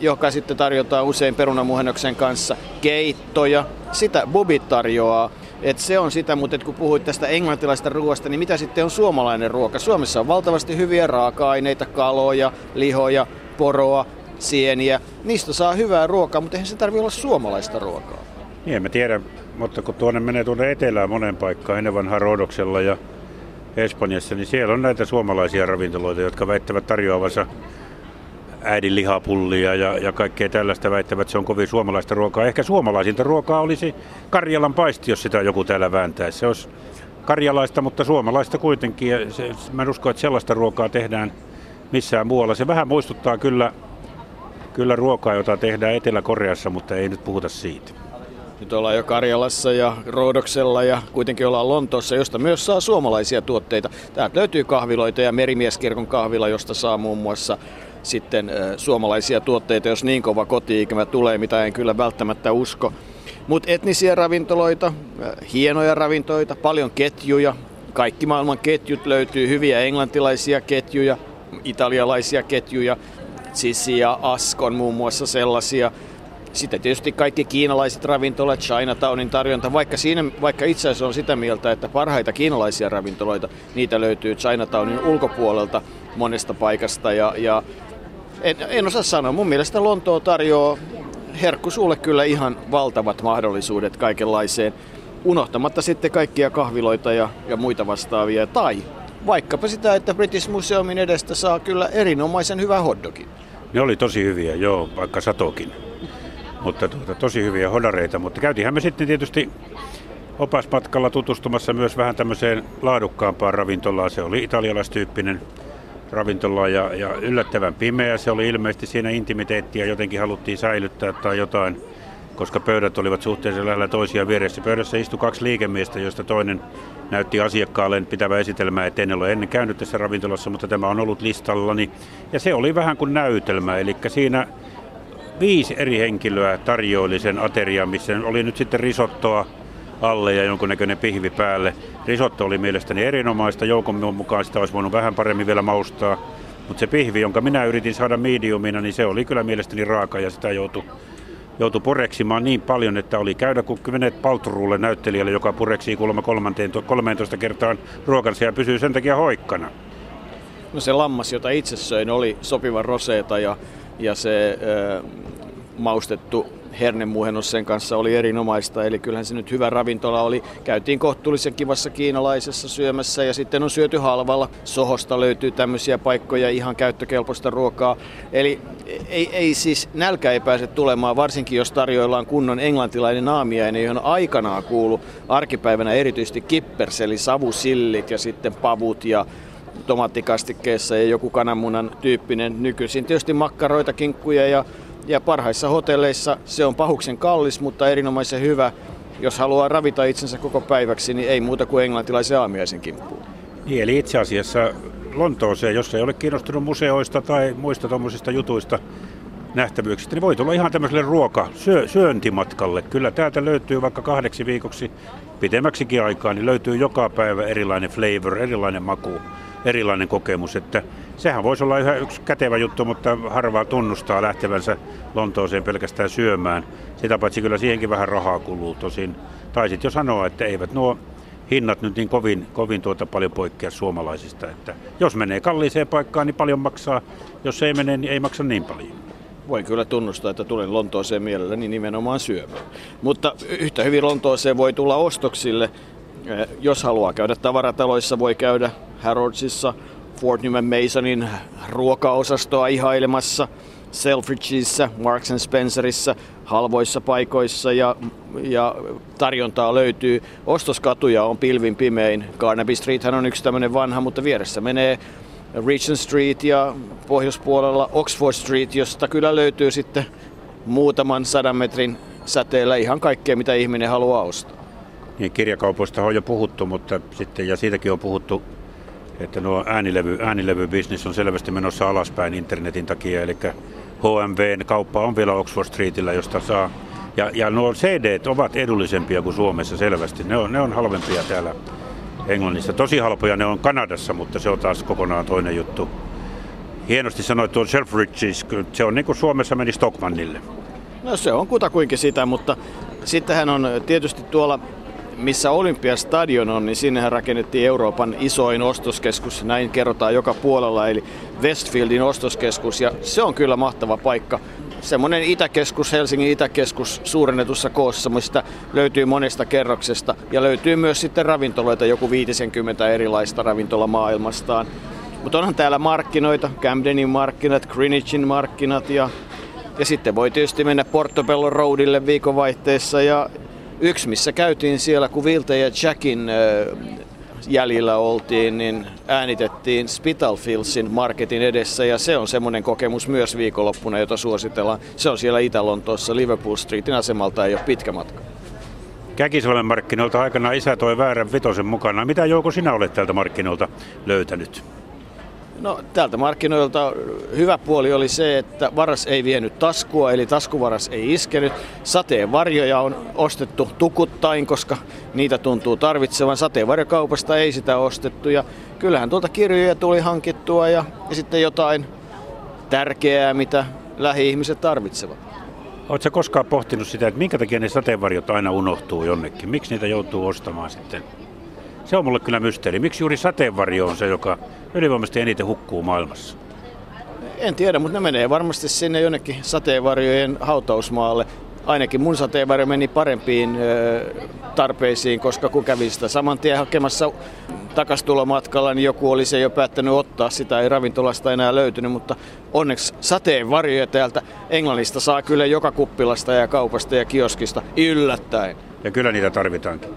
joka 0.00 0.30
sitten 0.30 0.56
tarjotaan 0.56 1.04
usein 1.04 1.34
perunamuhennoksen 1.34 2.16
kanssa, 2.16 2.56
keittoja, 2.80 3.64
sitä 3.92 4.26
bubit 4.32 4.68
tarjoaa. 4.68 5.30
Et 5.62 5.78
se 5.78 5.98
on 5.98 6.10
sitä, 6.10 6.36
mutta 6.36 6.58
kun 6.58 6.74
puhuit 6.74 7.04
tästä 7.04 7.26
englantilaista 7.26 7.88
ruoasta, 7.88 8.28
niin 8.28 8.38
mitä 8.38 8.56
sitten 8.56 8.84
on 8.84 8.90
suomalainen 8.90 9.50
ruoka? 9.50 9.78
Suomessa 9.78 10.20
on 10.20 10.28
valtavasti 10.28 10.76
hyviä 10.76 11.06
raaka-aineita, 11.06 11.86
kaloja, 11.86 12.52
lihoja, 12.74 13.26
poroa, 13.56 14.06
sieniä. 14.38 15.00
Niistä 15.24 15.52
saa 15.52 15.72
hyvää 15.72 16.06
ruokaa, 16.06 16.40
mutta 16.40 16.56
eihän 16.56 16.66
se 16.66 16.76
tarvitse 16.76 17.00
olla 17.00 17.10
suomalaista 17.10 17.78
ruokaa. 17.78 18.18
Niin, 18.66 18.82
mä 18.82 18.88
tiedän, 18.88 19.22
mutta 19.58 19.82
kun 19.82 19.94
tuonne 19.94 20.20
menee 20.20 20.44
tuonne 20.44 20.70
etelään 20.70 21.10
monen 21.10 21.36
paikkaan 21.36 21.78
ennen 21.78 21.94
vanhaa 21.94 22.18
Rodoksella 22.18 22.80
ja 22.80 22.96
Espanjassa, 23.76 24.34
niin 24.34 24.46
siellä 24.46 24.74
on 24.74 24.82
näitä 24.82 25.04
suomalaisia 25.04 25.66
ravintoloita, 25.66 26.20
jotka 26.20 26.46
väittävät 26.46 26.86
tarjoavansa 26.86 27.46
äidin 28.62 28.94
lihapullia 28.94 29.74
ja, 29.74 29.98
ja 29.98 30.12
kaikkea 30.12 30.48
tällaista 30.48 30.90
väittävät, 30.90 31.20
että 31.20 31.32
se 31.32 31.38
on 31.38 31.44
kovin 31.44 31.66
suomalaista 31.66 32.14
ruokaa. 32.14 32.46
Ehkä 32.46 32.62
suomalaisinta 32.62 33.22
ruokaa 33.22 33.60
olisi 33.60 33.94
Karjalan 34.30 34.74
paisti, 34.74 35.10
jos 35.10 35.22
sitä 35.22 35.40
joku 35.40 35.64
täällä 35.64 35.92
vääntäisi. 35.92 36.38
Se 36.38 36.46
olisi 36.46 36.68
karjalaista, 37.24 37.82
mutta 37.82 38.04
suomalaista 38.04 38.58
kuitenkin. 38.58 39.08
Ja 39.08 39.32
se, 39.32 39.50
mä 39.72 39.82
en 39.82 39.88
usko, 39.88 40.10
että 40.10 40.20
sellaista 40.20 40.54
ruokaa 40.54 40.88
tehdään 40.88 41.32
missään 41.92 42.26
muualla. 42.26 42.54
Se 42.54 42.66
vähän 42.66 42.88
muistuttaa 42.88 43.38
kyllä, 43.38 43.72
kyllä 44.78 44.96
ruokaa, 44.96 45.34
jota 45.34 45.56
tehdään 45.56 45.94
Etelä-Koreassa, 45.94 46.70
mutta 46.70 46.96
ei 46.96 47.08
nyt 47.08 47.24
puhuta 47.24 47.48
siitä. 47.48 47.92
Nyt 48.60 48.72
ollaan 48.72 48.96
jo 48.96 49.02
Karjalassa 49.02 49.72
ja 49.72 49.96
Roodoksella 50.06 50.82
ja 50.82 51.02
kuitenkin 51.12 51.46
ollaan 51.46 51.68
Lontoossa, 51.68 52.16
josta 52.16 52.38
myös 52.38 52.66
saa 52.66 52.80
suomalaisia 52.80 53.42
tuotteita. 53.42 53.90
Täältä 54.14 54.38
löytyy 54.38 54.64
kahviloita 54.64 55.22
ja 55.22 55.32
Merimieskirkon 55.32 56.06
kahvila, 56.06 56.48
josta 56.48 56.74
saa 56.74 56.98
muun 56.98 57.18
muassa 57.18 57.58
sitten 58.02 58.50
suomalaisia 58.76 59.40
tuotteita, 59.40 59.88
jos 59.88 60.04
niin 60.04 60.22
kova 60.22 60.46
koti 60.46 60.88
tulee, 61.10 61.38
mitä 61.38 61.64
en 61.64 61.72
kyllä 61.72 61.96
välttämättä 61.96 62.52
usko. 62.52 62.92
Mutta 63.48 63.70
etnisiä 63.70 64.14
ravintoloita, 64.14 64.92
hienoja 65.52 65.94
ravintoita, 65.94 66.56
paljon 66.56 66.90
ketjuja. 66.90 67.54
Kaikki 67.92 68.26
maailman 68.26 68.58
ketjut 68.58 69.06
löytyy, 69.06 69.48
hyviä 69.48 69.80
englantilaisia 69.80 70.60
ketjuja, 70.60 71.16
italialaisia 71.64 72.42
ketjuja, 72.42 72.96
Sisi 73.58 73.98
ja 73.98 74.18
Askon 74.22 74.74
muun 74.74 74.94
muassa 74.94 75.26
sellaisia– 75.26 75.92
sitten 76.52 76.80
tietysti 76.80 77.12
kaikki 77.12 77.44
kiinalaiset 77.44 78.04
ravintolat, 78.04 78.60
Chinatownin 78.60 79.30
tarjonta, 79.30 79.72
vaikka, 79.72 79.96
siinä, 79.96 80.24
vaikka 80.40 80.64
itse 80.64 80.88
asiassa 80.88 81.06
on 81.06 81.14
sitä 81.14 81.36
mieltä, 81.36 81.72
että 81.72 81.88
parhaita 81.88 82.32
kiinalaisia 82.32 82.88
ravintoloita, 82.88 83.48
niitä 83.74 84.00
löytyy 84.00 84.34
Chinatownin 84.34 84.98
ulkopuolelta 84.98 85.82
monesta 86.16 86.54
paikasta. 86.54 87.12
Ja, 87.12 87.34
ja 87.36 87.62
en, 88.42 88.56
en 88.68 88.86
osaa 88.86 89.02
sanoa, 89.02 89.32
mun 89.32 89.48
mielestä 89.48 89.84
Lontoo 89.84 90.20
tarjoaa 90.20 90.76
herkku 91.42 91.70
sulle 91.70 91.96
kyllä 91.96 92.24
ihan 92.24 92.56
valtavat 92.70 93.22
mahdollisuudet 93.22 93.96
kaikenlaiseen, 93.96 94.74
unohtamatta 95.24 95.82
sitten 95.82 96.10
kaikkia 96.10 96.50
kahviloita 96.50 97.12
ja, 97.12 97.28
ja 97.48 97.56
muita 97.56 97.86
vastaavia. 97.86 98.46
Tai 98.46 98.82
vaikkapa 99.26 99.68
sitä, 99.68 99.94
että 99.94 100.14
British 100.14 100.48
Museumin 100.48 100.98
edestä 100.98 101.34
saa 101.34 101.58
kyllä 101.58 101.86
erinomaisen 101.86 102.60
hyvä 102.60 102.80
hotdogin. 102.80 103.28
Ne 103.72 103.80
oli 103.80 103.96
tosi 103.96 104.24
hyviä, 104.24 104.54
joo, 104.54 104.88
vaikka 104.96 105.20
satokin. 105.20 105.72
mutta 106.60 106.88
tuota, 106.88 107.14
tosi 107.14 107.42
hyviä 107.42 107.70
hodareita. 107.70 108.18
Mutta 108.18 108.40
käytiinhän 108.40 108.74
me 108.74 108.80
sitten 108.80 109.06
tietysti 109.06 109.50
opasmatkalla 110.38 111.10
tutustumassa 111.10 111.72
myös 111.72 111.96
vähän 111.96 112.16
tämmöiseen 112.16 112.64
laadukkaampaan 112.82 113.54
ravintolaan. 113.54 114.10
Se 114.10 114.22
oli 114.22 114.44
italialaistyyppinen 114.44 115.40
ravintola 116.12 116.68
ja, 116.68 116.94
ja 116.94 117.14
yllättävän 117.14 117.74
pimeä. 117.74 118.16
Se 118.16 118.30
oli 118.30 118.48
ilmeisesti 118.48 118.86
siinä 118.86 119.10
intimiteettiä 119.10 119.86
jotenkin 119.86 120.20
haluttiin 120.20 120.58
säilyttää 120.58 121.12
tai 121.12 121.38
jotain, 121.38 121.80
koska 122.38 122.60
pöydät 122.60 122.98
olivat 122.98 123.22
suhteellisen 123.22 123.66
lähellä 123.66 123.88
toisia 123.88 124.28
vieressä. 124.28 124.60
Pöydässä 124.60 124.96
istui 124.96 125.18
kaksi 125.18 125.44
liikemiestä, 125.44 125.98
joista 125.98 126.24
toinen 126.24 126.60
näytti 127.10 127.40
asiakkaalle 127.40 128.00
pitävä 128.00 128.38
esitelmää, 128.38 128.86
että 128.86 129.02
en 129.02 129.12
ole 129.12 129.32
ennen 129.32 129.48
käynyt 129.48 129.78
tässä 129.78 129.98
ravintolassa, 129.98 130.50
mutta 130.50 130.68
tämä 130.68 130.88
on 130.88 131.00
ollut 131.00 131.22
listallani. 131.22 131.90
Ja 132.32 132.40
se 132.40 132.54
oli 132.54 132.74
vähän 132.74 132.96
kuin 132.96 133.14
näytelmä, 133.14 133.78
eli 133.78 133.96
siinä 134.08 134.46
viisi 135.40 135.74
eri 135.78 135.98
henkilöä 135.98 136.58
tarjoili 136.58 137.18
sen 137.18 137.38
aterian, 137.38 137.88
missä 137.88 138.20
oli 138.24 138.42
nyt 138.42 138.56
sitten 138.56 138.80
risottoa, 138.80 139.46
alle 140.02 140.34
ja 140.34 140.44
jonkunnäköinen 140.44 140.98
pihvi 140.98 141.30
päälle. 141.30 141.74
Risotto 142.06 142.44
oli 142.44 142.58
mielestäni 142.58 143.04
erinomaista, 143.04 143.64
joukon 143.64 144.14
mukaan 144.14 144.44
sitä 144.44 144.58
olisi 144.58 144.74
voinut 144.74 144.92
vähän 144.92 145.14
paremmin 145.14 145.46
vielä 145.46 145.62
maustaa. 145.62 146.18
Mutta 146.68 146.80
se 146.80 146.86
pihvi, 146.86 147.20
jonka 147.20 147.40
minä 147.40 147.64
yritin 147.64 147.94
saada 147.94 148.16
mediumina, 148.16 148.80
niin 148.80 148.92
se 148.92 149.06
oli 149.06 149.24
kyllä 149.24 149.42
mielestäni 149.42 149.84
raaka 149.84 150.20
ja 150.20 150.30
sitä 150.30 150.52
joutui, 150.52 150.84
joutui 151.58 151.80
pureksimaan 151.80 152.44
niin 152.44 152.60
paljon, 152.60 152.96
että 152.96 153.18
oli 153.18 153.34
käydä 153.34 153.62
kuin 153.62 153.80
menet 153.90 154.22
palturuulle 154.22 154.78
näyttelijälle, 154.78 155.30
joka 155.30 155.52
pureksii 155.52 155.96
kuulemma 155.96 156.22
13 156.86 157.36
kertaan 157.36 157.78
ruokansa 158.06 158.44
ja 158.44 158.52
pysyy 158.52 158.78
sen 158.78 158.92
takia 158.92 159.16
hoikkana. 159.16 159.70
No 160.72 160.80
se 160.80 160.92
lammas, 160.92 161.32
jota 161.32 161.50
itse 161.50 161.76
söin, 161.76 162.10
oli 162.10 162.36
sopiva 162.40 162.82
roseeta 162.82 163.38
ja, 163.38 163.56
ja 163.98 164.14
se 164.14 164.58
äh, 164.98 165.04
maustettu 165.78 166.57
hernemuhennus 166.80 167.50
sen 167.50 167.64
kanssa 167.64 167.96
oli 167.96 168.16
erinomaista, 168.16 168.84
eli 168.84 168.98
kyllähän 168.98 169.24
se 169.24 169.34
nyt 169.34 169.50
hyvä 169.50 169.70
ravintola 169.70 170.22
oli. 170.22 170.42
Käytiin 170.64 170.98
kohtuullisen 170.98 171.54
kivassa 171.54 171.90
kiinalaisessa 171.90 172.68
syömässä 172.68 173.24
ja 173.24 173.34
sitten 173.34 173.62
on 173.62 173.70
syöty 173.70 173.98
halvalla. 173.98 174.48
Sohosta 174.64 175.20
löytyy 175.20 175.50
tämmöisiä 175.50 175.98
paikkoja, 175.98 176.50
ihan 176.50 176.76
käyttökelpoista 176.76 177.50
ruokaa. 177.50 177.96
Eli 178.32 178.60
ei, 179.08 179.28
ei 179.32 179.54
siis 179.54 179.88
nälkä 179.94 180.32
ei 180.32 180.40
pääse 180.40 180.66
tulemaan, 180.66 181.16
varsinkin 181.16 181.58
jos 181.58 181.72
tarjoillaan 181.72 182.26
kunnon 182.26 182.60
englantilainen 182.60 183.28
aamiainen, 183.28 183.84
johon 183.84 184.04
aikanaan 184.04 184.62
kuulu 184.62 185.00
arkipäivänä 185.28 185.92
erityisesti 185.92 186.40
kippers, 186.40 187.00
eli 187.00 187.18
savusillit 187.18 188.10
ja 188.10 188.18
sitten 188.18 188.54
pavut 188.54 189.04
ja 189.04 189.26
tomaattikastikkeessa 189.86 190.96
ja 190.96 191.02
joku 191.02 191.30
kananmunan 191.30 191.90
tyyppinen 192.00 192.62
nykyisin. 192.62 193.04
Tietysti 193.04 193.32
makkaroita, 193.32 193.92
kinkkuja 193.92 194.48
ja 194.48 194.64
ja 195.08 195.20
parhaissa 195.20 195.68
hotelleissa 195.68 196.36
se 196.44 196.64
on 196.64 196.74
pahuksen 196.74 197.18
kallis, 197.18 197.60
mutta 197.60 197.88
erinomaisen 197.88 198.40
hyvä. 198.40 198.72
Jos 199.20 199.38
haluaa 199.38 199.68
ravita 199.68 200.04
itsensä 200.04 200.38
koko 200.38 200.60
päiväksi, 200.60 201.14
niin 201.14 201.28
ei 201.28 201.40
muuta 201.40 201.66
kuin 201.66 201.84
englantilaisen 201.84 202.38
aamiaisen 202.38 202.80
kimppuun. 202.80 203.22
Niin, 203.66 203.82
eli 203.82 203.98
itse 203.98 204.18
asiassa 204.18 204.58
Lontooseen, 205.14 205.74
jos 205.74 205.94
ei 205.94 206.02
ole 206.02 206.12
kiinnostunut 206.12 206.64
museoista 206.64 207.22
tai 207.22 207.54
muista 207.58 207.88
tuommoisista 207.88 208.30
jutuista, 208.30 208.78
nähtävyyksistä, 209.54 210.16
niin 210.16 210.20
voi 210.20 210.36
tulla 210.36 210.52
ihan 210.52 210.72
tämmöiselle 210.72 211.02
ruoka, 211.02 211.48
syö, 211.54 211.88
syöntimatkalle. 211.88 212.82
Kyllä 212.82 213.10
täältä 213.10 213.44
löytyy 213.44 213.82
vaikka 213.82 214.02
kahdeksi 214.02 214.46
viikoksi 214.46 214.90
pitemmäksikin 215.40 216.02
aikaa, 216.02 216.34
niin 216.34 216.46
löytyy 216.46 216.76
joka 216.76 217.10
päivä 217.10 217.46
erilainen 217.46 217.90
flavor, 217.90 218.38
erilainen 218.38 218.82
maku, 218.82 219.10
erilainen 219.64 220.08
kokemus. 220.08 220.56
Että 220.56 220.82
sehän 221.16 221.42
voisi 221.42 221.64
olla 221.64 221.78
ihan 221.78 221.98
yksi 221.98 222.20
kätevä 222.20 222.56
juttu, 222.56 222.84
mutta 222.84 223.16
harvaa 223.28 223.64
tunnustaa 223.64 224.22
lähtevänsä 224.22 224.76
Lontooseen 225.14 225.62
pelkästään 225.62 226.08
syömään. 226.08 226.64
Sitä 226.96 227.18
paitsi 227.18 227.42
kyllä 227.42 227.58
siihenkin 227.58 227.90
vähän 227.90 228.08
rahaa 228.08 228.38
kuluu 228.38 228.74
tosin. 228.74 229.16
Taisit 229.52 229.84
jo 229.84 229.90
sanoa, 229.90 230.26
että 230.26 230.44
eivät 230.44 230.72
nuo 230.72 230.98
hinnat 231.50 231.82
nyt 231.82 231.96
niin 231.96 232.08
kovin, 232.08 232.46
kovin 232.52 232.82
tuota 232.82 233.06
paljon 233.06 233.32
poikkea 233.32 233.70
suomalaisista. 233.70 234.50
Että 234.50 234.74
jos 235.00 235.16
menee 235.16 235.40
kalliiseen 235.40 235.86
paikkaan, 235.86 236.26
niin 236.26 236.34
paljon 236.34 236.58
maksaa. 236.58 237.00
Jos 237.44 237.62
ei 237.62 237.74
mene, 237.74 237.96
niin 237.96 238.12
ei 238.12 238.20
maksa 238.20 238.44
niin 238.44 238.64
paljon 238.64 239.08
voin 239.48 239.64
kyllä 239.64 239.84
tunnustaa, 239.84 240.30
että 240.30 240.44
tulen 240.44 240.72
Lontooseen 240.72 241.22
mielelläni 241.22 241.68
nimenomaan 241.68 242.20
syömään. 242.20 242.64
Mutta 243.02 243.34
yhtä 243.58 243.82
hyvin 243.82 244.04
Lontooseen 244.04 244.56
voi 244.56 244.72
tulla 244.72 244.96
ostoksille. 244.96 245.70
Eh, 246.26 246.48
jos 246.60 246.82
haluaa 246.82 247.12
käydä 247.12 247.36
tavarataloissa, 247.36 248.18
voi 248.18 248.34
käydä 248.34 248.70
Harrodsissa, 248.98 249.74
Fort 250.20 250.42
Newman 250.42 250.64
Masonin 250.64 251.28
ruokaosastoa 251.68 252.66
ihailemassa, 252.66 253.48
Selfridgeissa, 253.90 254.88
Marks 255.02 255.32
Spencerissa, 255.36 256.14
halvoissa 256.44 257.00
paikoissa 257.00 257.72
ja, 257.72 257.96
ja 258.42 258.74
tarjontaa 259.18 259.74
löytyy. 259.74 260.22
Ostoskatuja 260.46 261.24
on 261.24 261.38
pilvin 261.38 261.76
pimein. 261.76 262.24
Carnaby 262.38 262.74
Street 262.74 263.04
on 263.04 263.26
yksi 263.26 263.42
tämmöinen 263.42 263.74
vanha, 263.74 264.00
mutta 264.00 264.24
vieressä 264.24 264.60
menee 264.60 264.98
Regent 265.66 265.98
Street 265.98 266.44
ja 266.44 266.74
pohjoispuolella 267.06 267.90
Oxford 267.92 268.32
Street, 268.32 268.74
josta 268.74 269.08
kyllä 269.08 269.36
löytyy 269.36 269.70
sitten 269.70 270.06
muutaman 270.66 271.24
sadan 271.24 271.56
metrin 271.56 271.96
säteellä 272.24 272.76
ihan 272.76 273.00
kaikkea, 273.00 273.36
mitä 273.36 273.54
ihminen 273.54 273.88
haluaa 273.88 274.22
ostaa. 274.22 274.58
Niin, 275.18 275.32
kirjakaupoista 275.32 276.02
on 276.02 276.14
jo 276.14 276.22
puhuttu, 276.22 276.66
mutta 276.66 277.00
sitten, 277.10 277.48
ja 277.48 277.56
siitäkin 277.56 277.92
on 277.92 277.98
puhuttu, 277.98 278.42
että 279.20 279.40
nuo 279.40 279.64
äänilevy, 279.66 280.18
äänilevybisnis 280.22 281.06
on 281.06 281.14
selvästi 281.14 281.50
menossa 281.50 281.90
alaspäin 281.90 282.34
internetin 282.34 282.86
takia, 282.86 283.22
eli 283.22 283.36
HMVn 283.98 284.66
kauppa 284.66 285.00
on 285.00 285.16
vielä 285.16 285.32
Oxford 285.32 285.66
Streetillä, 285.66 286.12
josta 286.12 286.40
saa, 286.40 286.70
ja, 287.16 287.30
ja 287.34 287.50
nuo 287.50 287.72
CD 287.72 288.26
ovat 288.26 288.56
edullisempia 288.56 289.22
kuin 289.22 289.34
Suomessa 289.34 289.76
selvästi, 289.76 290.24
ne 290.24 290.36
on, 290.36 290.52
ne 290.52 290.60
on 290.60 290.72
halvempia 290.72 291.22
täällä 291.28 291.54
Englannissa. 292.28 292.72
Tosi 292.72 292.98
halpoja 292.98 293.36
ne 293.36 293.44
on 293.44 293.58
Kanadassa, 293.58 294.12
mutta 294.12 294.38
se 294.38 294.50
on 294.50 294.58
taas 294.58 294.82
kokonaan 294.82 295.26
toinen 295.26 295.56
juttu. 295.56 295.88
Hienosti 296.88 297.22
sanoit 297.22 297.52
tuon 297.52 297.68
Selfridges, 297.68 298.46
se 298.72 298.84
on 298.84 298.94
niin 298.94 299.04
kuin 299.04 299.16
Suomessa 299.16 299.54
meni 299.54 299.72
Stockmannille. 299.72 300.40
No 301.02 301.16
se 301.16 301.32
on 301.32 301.46
kutakuinkin 301.46 301.98
sitä, 301.98 302.26
mutta 302.26 302.56
sittenhän 303.04 303.48
on 303.48 303.68
tietysti 303.86 304.22
tuolla 304.22 304.60
missä 305.18 305.50
Olympiastadion 305.50 306.48
on, 306.48 306.66
niin 306.66 306.76
sinnehän 306.76 307.12
rakennettiin 307.12 307.66
Euroopan 307.66 308.16
isoin 308.20 308.62
ostoskeskus, 308.62 309.44
näin 309.44 309.70
kerrotaan 309.70 310.14
joka 310.14 310.34
puolella, 310.34 310.88
eli 310.88 311.04
Westfieldin 311.42 312.02
ostoskeskus, 312.02 312.80
ja 312.80 312.92
se 313.02 313.22
on 313.22 313.34
kyllä 313.34 313.56
mahtava 313.56 313.96
paikka. 313.96 314.40
Semmoinen 314.80 315.22
itäkeskus, 315.22 315.92
Helsingin 315.92 316.30
itäkeskus 316.30 317.00
suurennetussa 317.04 317.70
koossa, 317.70 318.10
mistä 318.10 318.42
löytyy 318.72 319.04
monesta 319.04 319.44
kerroksesta. 319.44 320.14
Ja 320.32 320.42
löytyy 320.42 320.76
myös 320.76 321.00
sitten 321.00 321.26
ravintoloita, 321.26 321.86
joku 321.86 322.10
50 322.10 322.88
erilaista 322.88 323.42
ravintola 323.42 323.86
maailmastaan. 323.86 324.66
Mutta 325.22 325.38
onhan 325.38 325.54
täällä 325.54 325.78
markkinoita, 325.78 326.50
Camdenin 326.60 327.08
markkinat, 327.08 327.66
Greenwichin 327.66 328.26
markkinat 328.26 328.90
ja, 328.90 329.10
ja 329.78 329.84
sitten 329.84 330.14
voi 330.14 330.30
tietysti 330.30 330.64
mennä 330.64 330.84
Portobello 330.84 331.50
Roadille 331.50 332.06
viikonvaihteessa 332.06 333.02
ja 333.02 333.30
yksi 333.80 334.08
missä 334.08 334.32
käytiin 334.32 334.78
siellä, 334.78 335.08
kun 335.08 335.24
Vilte 335.24 335.58
ja 335.58 335.70
Jackin 335.82 336.30
jäljillä 337.48 337.96
oltiin, 337.96 338.58
niin 338.58 338.86
äänitettiin 339.08 339.88
Spitalfieldsin 339.88 340.90
marketin 340.90 341.42
edessä 341.42 341.84
ja 341.84 341.98
se 341.98 342.16
on 342.16 342.28
semmoinen 342.28 342.62
kokemus 342.62 343.08
myös 343.08 343.36
viikonloppuna, 343.36 343.98
jota 343.98 344.16
suositellaan. 344.16 344.78
Se 344.96 345.10
on 345.10 345.18
siellä 345.18 345.38
Itä-Lontoossa 345.38 346.16
Liverpool 346.16 346.56
Streetin 346.56 346.94
asemalta, 346.94 347.46
ei 347.46 347.54
ole 347.54 347.62
pitkä 347.66 347.92
matka. 347.92 348.20
Käkisalmen 349.16 349.66
markkinoilta 349.66 350.22
aikana 350.22 350.52
isä 350.52 350.76
toi 350.76 350.98
väärän 350.98 351.32
vitosen 351.32 351.66
mukana. 351.66 352.04
Mitä 352.04 352.26
Jouko 352.26 352.50
sinä 352.50 352.72
olet 352.72 352.94
tältä 352.94 353.12
markkinoilta 353.12 353.68
löytänyt? 354.06 354.62
No 355.60 355.80
tältä 355.92 356.16
markkinoilta 356.16 356.92
hyvä 357.36 357.58
puoli 357.58 357.92
oli 357.92 358.08
se, 358.08 358.38
että 358.38 358.70
varas 358.76 359.06
ei 359.06 359.24
vienyt 359.24 359.58
taskua, 359.58 360.12
eli 360.12 360.26
taskuvaras 360.26 360.88
ei 360.88 361.14
iskenyt. 361.14 361.52
Sateenvarjoja 361.84 362.80
on 362.80 362.96
ostettu 363.14 363.68
tukuttain, 363.78 364.46
koska 364.46 364.76
niitä 365.14 365.38
tuntuu 365.38 365.76
tarvitsevan. 365.76 366.36
Sateenvarjokaupasta 366.36 367.36
ei 367.36 367.52
sitä 367.52 367.76
ostettu 367.78 368.28
ja 368.28 368.44
kyllähän 368.78 369.10
tuolta 369.10 369.28
kirjoja 369.28 369.74
tuli 369.74 370.00
hankittua 370.00 370.68
ja, 370.68 370.84
ja 371.08 371.14
sitten 371.14 371.42
jotain 371.42 371.86
tärkeää, 372.70 373.34
mitä 373.34 373.64
lähi-ihmiset 373.96 374.60
tarvitsevat. 374.60 375.16
Oletko 375.88 376.10
koskaan 376.10 376.46
pohtinut 376.46 376.88
sitä, 376.88 377.08
että 377.08 377.18
minkä 377.18 377.38
takia 377.38 377.60
ne 377.60 377.68
sateenvarjot 377.68 378.30
aina 378.30 378.50
unohtuu 378.50 379.04
jonnekin? 379.04 379.48
Miksi 379.48 379.74
niitä 379.74 379.86
joutuu 379.86 380.26
ostamaan 380.26 380.70
sitten? 380.70 381.02
Se 381.84 381.96
on 381.96 382.04
mulle 382.04 382.20
kyllä 382.20 382.40
mysteeri. 382.40 382.78
Miksi 382.78 383.02
juuri 383.02 383.16
sateenvarjo 383.16 383.86
on 383.86 383.96
se, 383.96 384.06
joka 384.06 384.38
ylivoimaisesti 384.74 385.20
eniten 385.20 385.46
hukkuu 385.46 385.82
maailmassa? 385.82 386.36
En 387.38 387.54
tiedä, 387.54 387.78
mutta 387.78 387.96
ne 387.96 388.00
menee 388.00 388.30
varmasti 388.30 388.68
sinne 388.68 389.00
jonnekin 389.00 389.36
sateenvarjojen 389.42 390.36
hautausmaalle. 390.40 391.26
ainakin 391.66 392.00
mun 392.00 392.16
sateenvarjo 392.16 392.66
meni 392.66 392.88
parempiin 392.88 393.58
tarpeisiin, 394.54 395.20
koska 395.20 395.48
kun 395.48 395.64
kävin 395.64 395.90
sitä 395.90 396.08
saman 396.08 396.38
tien 396.38 396.58
hakemassa 396.58 397.12
takastulomatkalla, 397.74 398.74
niin 398.74 398.84
joku 398.84 399.10
oli 399.10 399.24
se 399.24 399.40
jo 399.40 399.50
päättänyt 399.50 399.94
ottaa. 399.94 400.30
Sitä 400.30 400.60
ei 400.60 400.68
ravintolasta 400.68 401.32
enää 401.32 401.54
löytynyt, 401.54 401.92
mutta 401.92 402.16
onneksi 402.52 402.94
sateenvarjoja 403.00 403.86
täältä 403.86 404.22
Englannista 404.50 405.00
saa 405.00 405.22
kyllä 405.22 405.46
joka 405.46 405.72
kuppilasta 405.72 406.32
ja 406.32 406.48
kaupasta 406.48 406.96
ja 406.96 407.04
kioskista 407.04 407.62
yllättäen. 407.76 408.56
Ja 408.84 408.90
kyllä 408.90 409.12
niitä 409.12 409.30
tarvitaankin. 409.30 409.90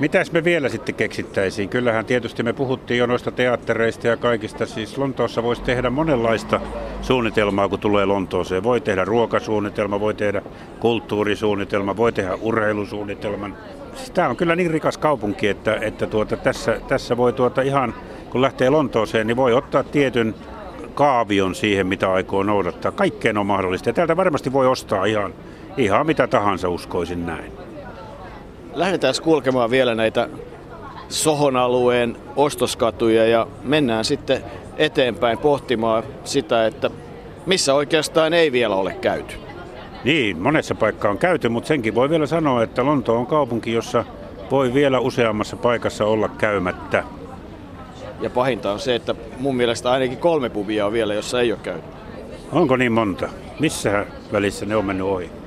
Mitäs 0.00 0.32
me 0.32 0.44
vielä 0.44 0.68
sitten 0.68 0.94
keksittäisiin? 0.94 1.68
Kyllähän 1.68 2.04
tietysti 2.04 2.42
me 2.42 2.52
puhuttiin 2.52 2.98
jo 2.98 3.06
noista 3.06 3.30
teattereista 3.30 4.06
ja 4.06 4.16
kaikista. 4.16 4.66
Siis 4.66 4.98
Lontoossa 4.98 5.42
voisi 5.42 5.62
tehdä 5.62 5.90
monenlaista 5.90 6.60
suunnitelmaa, 7.02 7.68
kun 7.68 7.78
tulee 7.78 8.04
Lontooseen. 8.04 8.62
Voi 8.62 8.80
tehdä 8.80 9.04
ruokasuunnitelma, 9.04 10.00
voi 10.00 10.14
tehdä 10.14 10.42
kulttuurisuunnitelma, 10.80 11.96
voi 11.96 12.12
tehdä 12.12 12.34
urheilusuunnitelman. 12.40 13.56
Siis 13.94 14.10
tämä 14.10 14.28
on 14.28 14.36
kyllä 14.36 14.56
niin 14.56 14.70
rikas 14.70 14.98
kaupunki, 14.98 15.48
että, 15.48 15.74
että 15.80 16.06
tuota, 16.06 16.36
tässä, 16.36 16.80
tässä 16.88 17.16
voi 17.16 17.32
tuota 17.32 17.62
ihan, 17.62 17.94
kun 18.30 18.42
lähtee 18.42 18.70
Lontooseen, 18.70 19.26
niin 19.26 19.36
voi 19.36 19.52
ottaa 19.52 19.82
tietyn 19.82 20.34
kaavion 20.94 21.54
siihen, 21.54 21.86
mitä 21.86 22.12
aikoo 22.12 22.42
noudattaa. 22.42 22.92
Kaikkeen 22.92 23.38
on 23.38 23.46
mahdollista. 23.46 23.88
Ja 23.88 23.92
täältä 23.92 24.16
varmasti 24.16 24.52
voi 24.52 24.66
ostaa 24.66 25.04
ihan, 25.04 25.34
ihan 25.76 26.06
mitä 26.06 26.26
tahansa, 26.26 26.68
uskoisin 26.68 27.26
näin. 27.26 27.71
Lähdetään 28.74 29.14
kulkemaan 29.22 29.70
vielä 29.70 29.94
näitä 29.94 30.28
Sohon 31.08 31.56
alueen 31.56 32.16
ostoskatuja 32.36 33.26
ja 33.26 33.46
mennään 33.64 34.04
sitten 34.04 34.44
eteenpäin 34.76 35.38
pohtimaan 35.38 36.02
sitä, 36.24 36.66
että 36.66 36.90
missä 37.46 37.74
oikeastaan 37.74 38.32
ei 38.32 38.52
vielä 38.52 38.74
ole 38.74 38.94
käyty. 39.00 39.34
Niin, 40.04 40.38
monessa 40.38 40.74
paikkaa 40.74 41.10
on 41.10 41.18
käyty, 41.18 41.48
mutta 41.48 41.68
senkin 41.68 41.94
voi 41.94 42.10
vielä 42.10 42.26
sanoa, 42.26 42.62
että 42.62 42.84
Lonto 42.84 43.16
on 43.16 43.26
kaupunki, 43.26 43.72
jossa 43.72 44.04
voi 44.50 44.74
vielä 44.74 45.00
useammassa 45.00 45.56
paikassa 45.56 46.04
olla 46.04 46.28
käymättä. 46.28 47.04
Ja 48.20 48.30
pahinta 48.30 48.72
on 48.72 48.80
se, 48.80 48.94
että 48.94 49.14
mun 49.38 49.56
mielestä 49.56 49.90
ainakin 49.90 50.18
kolme 50.18 50.48
pubia 50.48 50.86
on 50.86 50.92
vielä, 50.92 51.14
jossa 51.14 51.40
ei 51.40 51.52
ole 51.52 51.60
käyty. 51.62 51.84
Onko 52.52 52.76
niin 52.76 52.92
monta? 52.92 53.28
Missä 53.60 54.06
välissä 54.32 54.66
ne 54.66 54.76
on 54.76 54.84
mennyt 54.84 55.06
ohi? 55.06 55.41